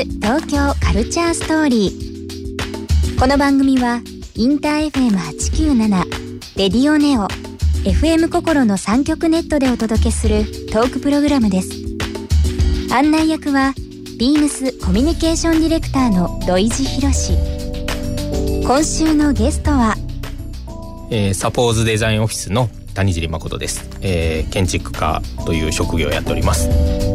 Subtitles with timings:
[0.00, 3.18] ス東京カルチャーストーリー。
[3.18, 4.00] この番組は
[4.34, 7.28] インター FM897 レディオネオ
[7.84, 11.70] FM 心の3極ネットでお届けするトークプログラムです。
[12.90, 13.74] 案内役は
[14.18, 18.62] ビームスコミュニケーションディレクターの土井地博。
[18.62, 19.96] 今週のゲストは、
[21.10, 27.09] えー、サポーズデザインオフィスの谷尻誠です、えー、建築家という職業をやっております。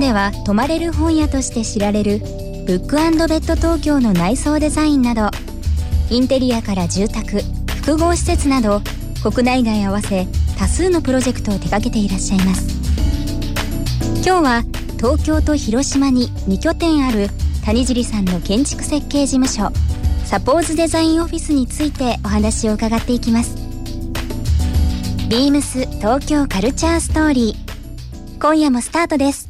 [0.00, 2.18] では泊まれる本屋として知られる
[2.66, 5.30] ブックベッド東京の内装デザインなど
[6.08, 7.42] インテリアから住宅
[7.82, 8.80] 複合施設など
[9.22, 10.26] 国内外合わせ
[10.58, 12.80] 多数のプロジェクトを手掛けていらっしゃいます。
[14.24, 14.64] 今日は
[14.96, 17.28] 東京と広島に2拠点ある
[17.64, 19.70] 谷尻さんの建築設計事務所
[20.24, 23.54] サポーズデザインオフィスについてお話を伺っていきます。
[25.28, 29.49] ビームス東京カルチャーストーリー今夜もスタートです。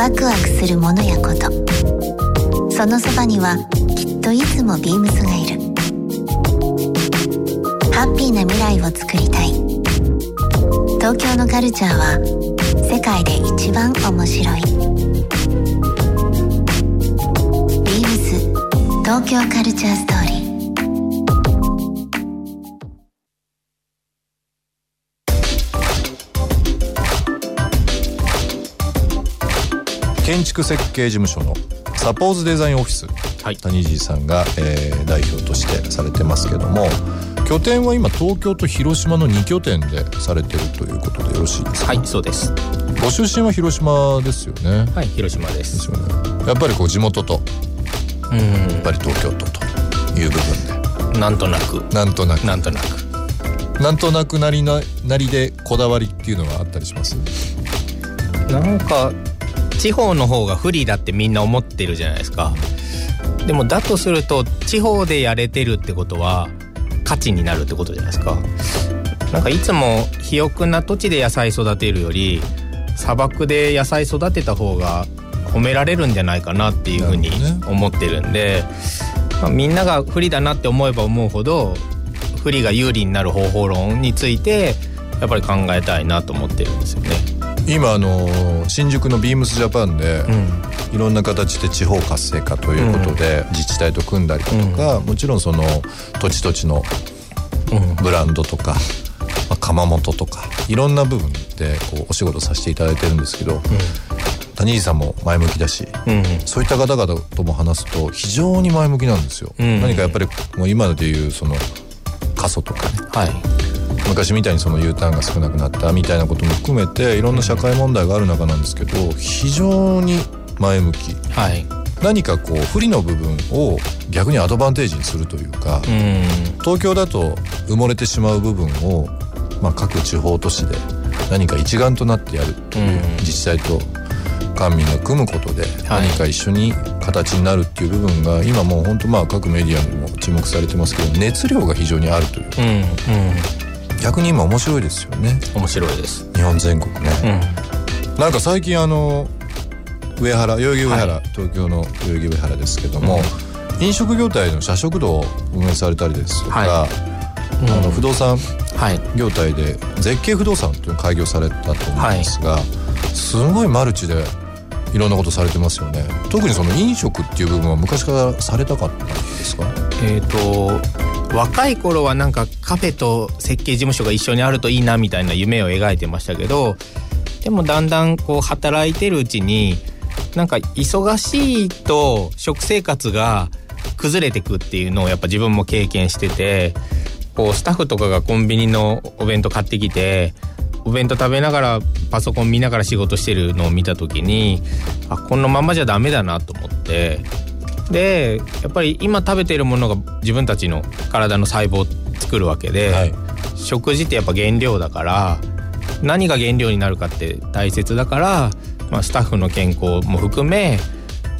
[0.00, 1.50] ワクワクするものやこと。
[2.70, 3.58] そのそばには
[3.94, 5.60] きっといつもビームスがいる。
[7.92, 9.48] ハッピーな未来を作りたい。
[10.98, 12.18] 東京のカルチャーは
[12.88, 14.62] 世界で一番面白い。
[17.84, 18.40] ビームス
[19.04, 20.09] 東京カルチャース
[30.30, 31.54] 建築設計事務所の
[31.96, 33.08] サポーズデザインオフィス、
[33.42, 36.86] はい、谷尻さんが、えー、代表としてされてますけども
[37.48, 41.94] 拠点は今東京と広島の2拠点でされてるということでよろしいですか？
[41.96, 42.54] はいそうです。
[43.02, 44.86] ご出身は広島ですよね。
[44.94, 45.88] はい広島です。
[45.88, 46.14] ですよね。
[46.46, 47.40] やっぱりこう地元と
[48.30, 48.38] うん。
[48.38, 49.44] やっぱり東京都
[50.12, 51.18] という部分で。
[51.18, 51.82] なんとなく。
[51.92, 52.44] なんとなく。
[52.44, 53.82] なんとなく。
[53.82, 57.16] なんとなくなりななりでこだわりっていうのはあったりします？
[58.48, 59.12] なんか
[59.80, 62.52] 地方の方が不利だってみんな思ってるじゃないですか
[63.46, 66.50] でもだとすると地方でやれてるってことは
[67.02, 68.36] 価値になるってことじゃないですか
[69.32, 72.42] なんかいつも肥沃な土地で野菜育てるより
[72.94, 75.06] 砂漠で野菜育てた方が
[75.46, 77.30] 褒められるんじゃないかなっていうふうに
[77.66, 78.62] 思ってるんで、
[79.40, 81.74] まあ、みんなが不利だなって思えば思うほど
[82.42, 84.74] 不利が有利になる方法論について
[85.20, 87.29] やっぱり考えたいなと思ってるんですよね。
[87.70, 90.24] 今あの新宿のビームスジャパンで、
[90.92, 95.62] いろんな形で地方活性化ということで、自治体と組んだりだとか、もちろんその
[96.20, 96.82] 土地土地の
[98.02, 98.74] ブランドとか、
[99.48, 103.60] まあ、窯元とかいろんな部分でこうお仕事させていただいてるんですけど、
[104.56, 105.86] 谷地さんも前向きだし、
[106.46, 109.54] そういった方々とも話すと非常に前向きなんですよ。
[109.58, 110.26] 何かやっぱり
[110.56, 111.54] もう今でいうその
[112.34, 113.30] 過疎とかね、はい、
[114.08, 120.18] 昔みたいにその U ターンが少なくなったみたいなことも含めていろんな社会問題がある中なんですけど非常に
[120.58, 121.64] 前向き、はい、
[122.02, 123.78] 何かこう不利の部分を
[124.10, 125.80] 逆にアドバンテージにするというか
[126.60, 127.34] 東京だと
[127.68, 129.06] 埋もれてしまう部分を、
[129.62, 130.76] まあ、各地方都市で
[131.30, 133.80] 何か一丸となってやるっていう自治体と
[134.60, 142.50] 官民が組むことで何か一緒に形になるっていう部分が今もう本当まあ各メディアにも注目されてますけど熱量が非常にあるという。
[142.50, 143.69] か、うんうん、
[144.00, 145.38] 逆に今面白いですよね。
[145.54, 146.30] 面白いです。
[146.34, 149.28] 日本全国ね、うん、なんか最近あの
[150.20, 153.20] 上原代々木上原、はい、東京の代々木上原ですけども、
[153.78, 158.38] うん、飲食業態の社食堂を運営されたりですとか、はい、あの不動産
[159.16, 162.62] 業態で絶景不動産というのを開業されたと思うんですが、はい、
[163.14, 164.24] すごいマルチで
[164.94, 166.04] いろんなことされてますよね。
[166.30, 169.64] 特にその飲食っていう部分は昔からされたかったんですか？
[170.02, 170.80] えっ、と
[171.34, 176.76] 若い頃はなんかカフェと設計事務所が一緒にあるといいなみたいな夢を描いてましたけど
[177.44, 179.76] でもだんだんこう働いてるうちに
[180.34, 183.48] なんか忙しいと食生活が
[183.96, 186.74] 崩れてくっていうのをやっぱ自分も経験してて
[187.34, 190.34] こうスタッフとかがコンビニのお弁当買ってきて
[190.84, 191.78] お弁当食べながら
[192.10, 194.62] パソコン見ながら仕事してるのを見た時に
[195.08, 197.20] あこのままじゃダメだなと思って
[197.90, 203.14] でやっぱり今食べているものが自分たちの体の細胞を作るわけで、はい。
[203.56, 205.38] 食事ってやっぱ原料だから
[206.02, 208.50] 何が原料になるかって大切だから、
[208.90, 210.78] まあ、スタッフの健康も含め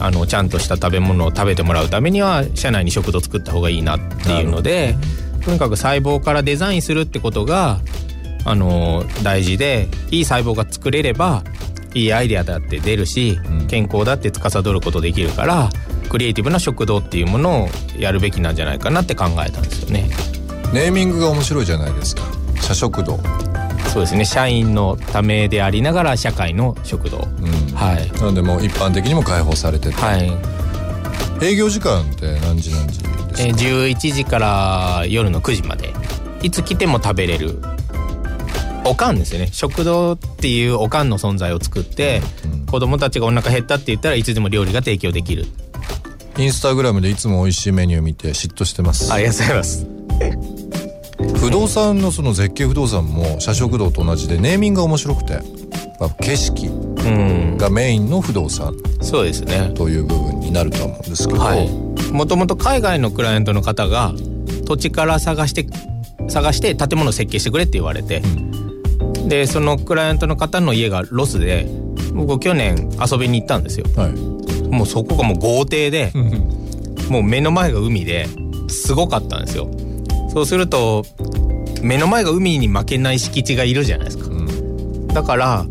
[0.00, 4.96] あのちゃんとした食べ物を食べてもらうためには社内に食堂作った方がいいなっていうので
[5.44, 7.80] とにかく細胞からデザインするってことが
[8.44, 11.42] あの大事でいい細胞が作れれば
[11.94, 13.66] いいアイデアだって出るし、うん。
[13.66, 15.70] 健康だって司ることできるから
[16.08, 17.68] クリエイティブな食堂っていうものを
[17.98, 20.10] やるべきなんじゃないかなって考えたんですよね。
[20.72, 22.22] ネーミングが面白いじゃないですか。
[22.60, 23.18] 社食堂、
[23.88, 24.24] そうですね。
[24.24, 27.18] 社員のためでありながら社会の食堂。
[27.18, 27.74] うん。
[27.74, 28.10] はい。
[28.12, 30.30] なのでもう一般的にも開放されてて、はい、
[31.42, 35.92] 営業時間って何時何時ですか、えー、11時から夜の9時まで。
[36.42, 37.58] いつ来ても食べれる。
[38.84, 39.48] おかんですよね。
[39.52, 42.66] 食堂っていうおかんの存在を作って、うん。
[42.66, 45.46] 子供たちがお腹減ったって言ったらいつでも料理が提供できる
[46.38, 49.12] インスタグラムでいつも美味しいメニュー見て嫉妬してます。
[49.12, 49.86] ありがとうございます。
[51.40, 55.40] 不動産のその絶景不動産も社食堂と同じでネーミングが面白くて、
[55.98, 57.56] まあ、景色うん。
[57.56, 59.72] がメインの不動産そうですね。
[59.74, 61.68] という部分になるとは思うんですけど、はい。
[62.12, 64.12] もともと海外のクライアントの方が
[64.64, 65.66] 土地から探して
[66.28, 68.22] 探して建物を設計してくれって言われて、
[69.26, 71.66] でそのクライアントの方の家がロスで
[72.14, 73.86] 僕去年遊びに行ったんですよ。
[73.96, 74.27] はい
[74.70, 76.12] もうそこがもう豪邸で、
[77.08, 78.26] もう目の前が海で
[78.68, 79.68] すごかったんですよ。
[80.32, 81.04] そうすると
[81.82, 84.26] 目の前が海に負けない敷地がいるじゃないですか。
[84.26, 85.08] うん。
[85.08, 85.66] だから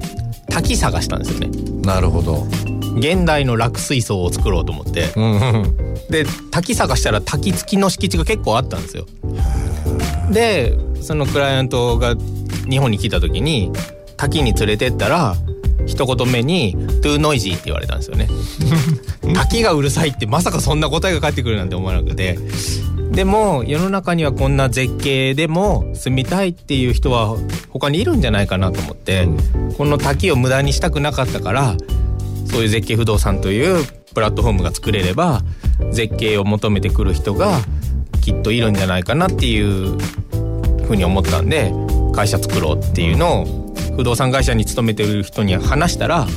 [0.49, 1.49] 滝探したんですよね。
[1.83, 2.47] なるほど、
[2.97, 5.11] 現代の落水槽を作ろうと思って。
[5.15, 5.77] うん。
[6.09, 9.05] で滝探したら滝付きの敷地が結構あったんですよ。
[10.31, 12.15] でそのクライアントが
[12.69, 13.71] 日本に来た時に
[14.17, 15.35] 滝に連れてったら
[15.85, 16.75] 一言目に
[17.07, 18.27] 「too noisy」って言われたんですよね。
[19.33, 22.37] 滝がうるさいってまさかそんな答えが返ってくるなんて思わなくて。
[23.11, 27.35] でも世の中にはこんな絶景でも住みたいっていう人は
[27.69, 29.27] 他にいるんじゃないかなと思って、
[29.75, 31.75] この滝を無駄にしたくなかったから
[32.45, 33.83] そういう絶景不動産という
[34.13, 35.41] プラットフォームが作れれば
[35.91, 37.59] 絶景を求めてくる人が
[38.21, 39.97] きっといるんじゃないかなっていう
[40.85, 41.73] ふうに思ったんで
[42.13, 46.27] 会社作ろうっていうのを不動産会社に勤めてる人に話したら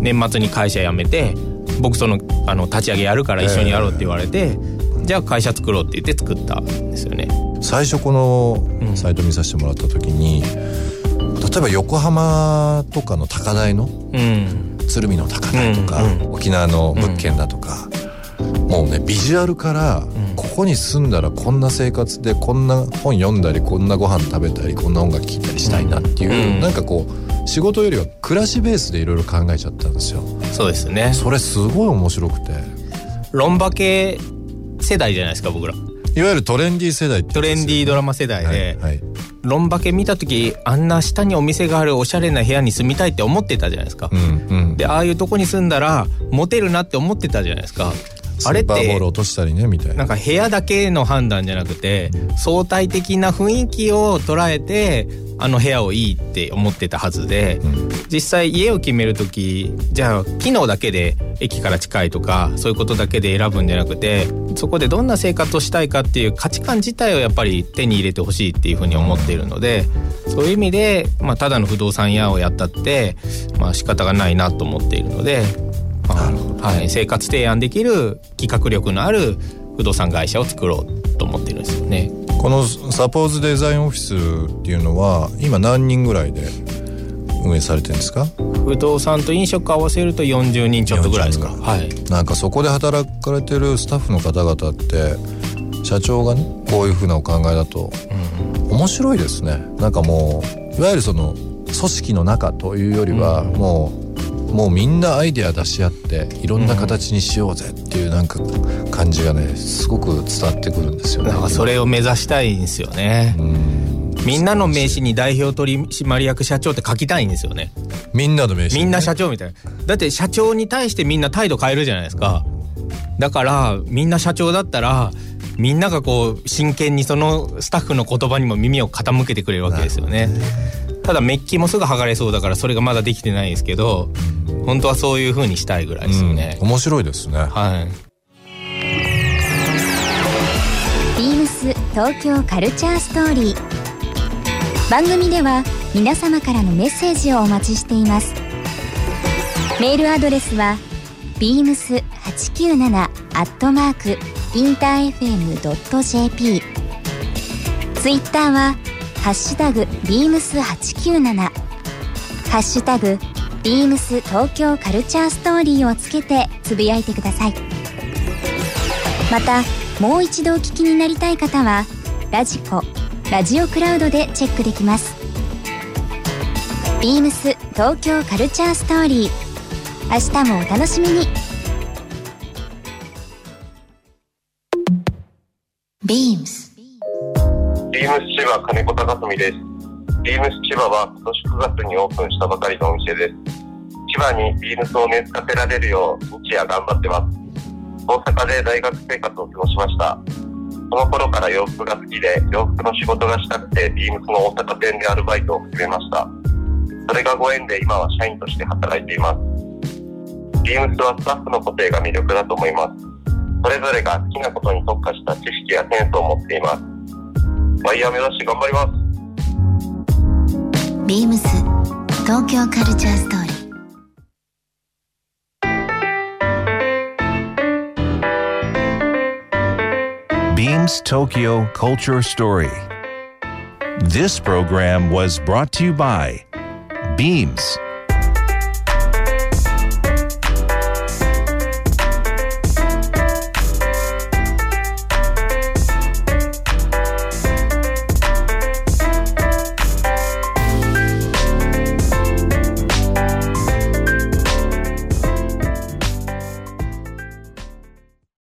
[0.00, 1.34] 年末に会社辞めて
[1.80, 4.58] 僕そのあの立ち上げやるから一緒にやろうって言われて、
[5.04, 7.28] じゃあ会社作ろうって言って作ったんですよね。
[7.60, 8.96] 最初このうん。
[8.96, 10.48] サイト見させてもらった時に、例
[11.58, 17.88] えば横浜とかの高台のうん、鶴見の高台とか、うん沖縄の物件だとか、
[18.68, 20.36] もうねビジュアルから、ん。
[20.36, 26.60] ここに住んだらこんな生活でこんな本読んだりこんなご飯食べたりこんな音楽聴いたりしたいなっていう、うん。
[26.60, 30.22] なんかこう仕事よりは暮らしベースでいろいろ考えちゃったんですよ。
[30.52, 31.12] そうですね。
[31.14, 32.52] それすごい面白くて。
[33.32, 34.18] ロンバ系
[34.80, 35.74] 世代じゃないですか僕ら。
[35.74, 39.00] いわゆるトレンディー世代トレンディードラマ世代で、はいはい。
[39.42, 44.76] ロンバケ見た時あんな下にお店があるおしゃれな部屋に住みたいって思ってたじゃないですか、うんうん。
[44.76, 47.94] でああいうとこに住んだらモテるなって思ってたじゃないですか。
[48.44, 49.94] あれっスーパーボーてル落としたりねみたいな。
[49.94, 69.84] んなか部屋だけの判断じゃなくて相対的な雰囲気を捉えてあの部屋をいいって思ってたはずで、うん実際家を決める時じゃあ機能だけで駅から近いとかそういうことだけで選ぶんじゃなくてそこでどんな生活をしたいかっていう価値観自体をやっぱり手に入れてほしいっていうふうに思っているので
[70.26, 73.16] そういう意味で、まあ、ただの不動産屋をやったって、
[73.58, 75.42] まあ仕方がないなと思っているので、
[76.06, 76.28] ま
[76.62, 79.36] あはい、生活提案できる企画力のある
[79.76, 82.17] 不動産会社を作ろうと思っているんですよね。
[82.48, 84.14] このサポーズデザインオフィス
[84.50, 86.48] っていうのは今何人ぐらいで
[87.44, 88.24] 運営されてるんですか？
[88.64, 91.48] 不動産と飲食合わせると40人ちょっとぐらいですか。
[91.48, 92.04] 40はい。
[92.04, 97.90] なんかそこで働かれてるスタッフの方々って社長がねこういうふうなお考えだと
[98.70, 99.58] 面白いですね。
[99.76, 104.07] なんかもういわゆるその組織の中というよりはもう
[104.50, 108.40] もうみんなアイデア出し合っていろんな形にしようぜっていうなんか
[108.90, 113.36] 感じがねすごく伝わってくるんですよねなんかそれを目指したいんですよね。
[113.38, 113.88] うん
[114.24, 117.72] みんなの名刺に代表取締役社長って書きたいんですよね。
[118.12, 119.54] みんなの名刺、みんな社長みたいな。
[119.86, 122.44] だって社長に対してみんな態度変えるじゃないですか。
[123.18, 125.12] だからみんな社長だったら
[125.56, 130.28] みんながこう真剣にそのスタッフの言葉にも耳を傾けてくれるわけですよね。
[131.08, 134.10] ただメッキもすぐ剥がれそうだからそれがまだできてないんですけど
[134.66, 136.58] 本当はそういう風にしたいぐらいですよね。
[136.60, 136.68] うん。
[136.68, 137.38] 面白いですね。
[137.38, 137.88] はい。
[141.16, 144.90] ビームス東京カルチャーストーリー。
[144.90, 148.34] 番組では皆様からのメッセージをお待ちしています。
[149.80, 150.76] メールアドレスは
[151.38, 154.18] beams897 アットマーク
[154.54, 156.62] インター FM.jp
[157.94, 158.76] ツイッターは
[159.22, 161.50] ハッシュタグ beams897 ハ
[162.58, 163.18] ッシュタグ
[163.62, 167.54] beams 東京カルチャーストーリーをつけてつぶやいてください。
[169.30, 169.62] また
[170.00, 171.84] もう一度お聞きになりたい方は
[172.30, 172.82] ラジコ
[173.30, 175.14] ラジオクラウドでチェックできます。
[177.02, 179.48] ビームス東京カルチャーストーリー。
[180.10, 181.26] 明日もお楽しみに。
[186.04, 189.52] ビームスームス千葉金子隆澄です。
[190.22, 193.34] ビームス千葉は今年9月にオープンしたばかりのお店です。
[194.08, 197.38] 千葉にビームスを根付かせられるよう日夜頑張ってます。
[198.08, 200.18] 大阪で大学生活を過ごしました。
[200.72, 206.26] その頃から洋服が好きで洋服の仕事がしたくてビームスの大阪店でアルバイトを始めました。
[207.08, 209.38] それがご縁で今は社員として働いています。
[210.64, 213.04] ビームスはスタッフの固定が魅力だと思います。
[213.62, 216.97] それぞれが好きなことに特化した知識やセンスを持っています。
[217.83, 218.87] ワイヤー目指して頑張ります。
[221.05, 221.47] ビームス
[222.23, 223.53] 東京カルチャーストーリー
[230.55, 232.69] Beams Tokyo Culture Story.
[233.99, 236.45] This program was brought to you by
[237.17, 237.77] Beams.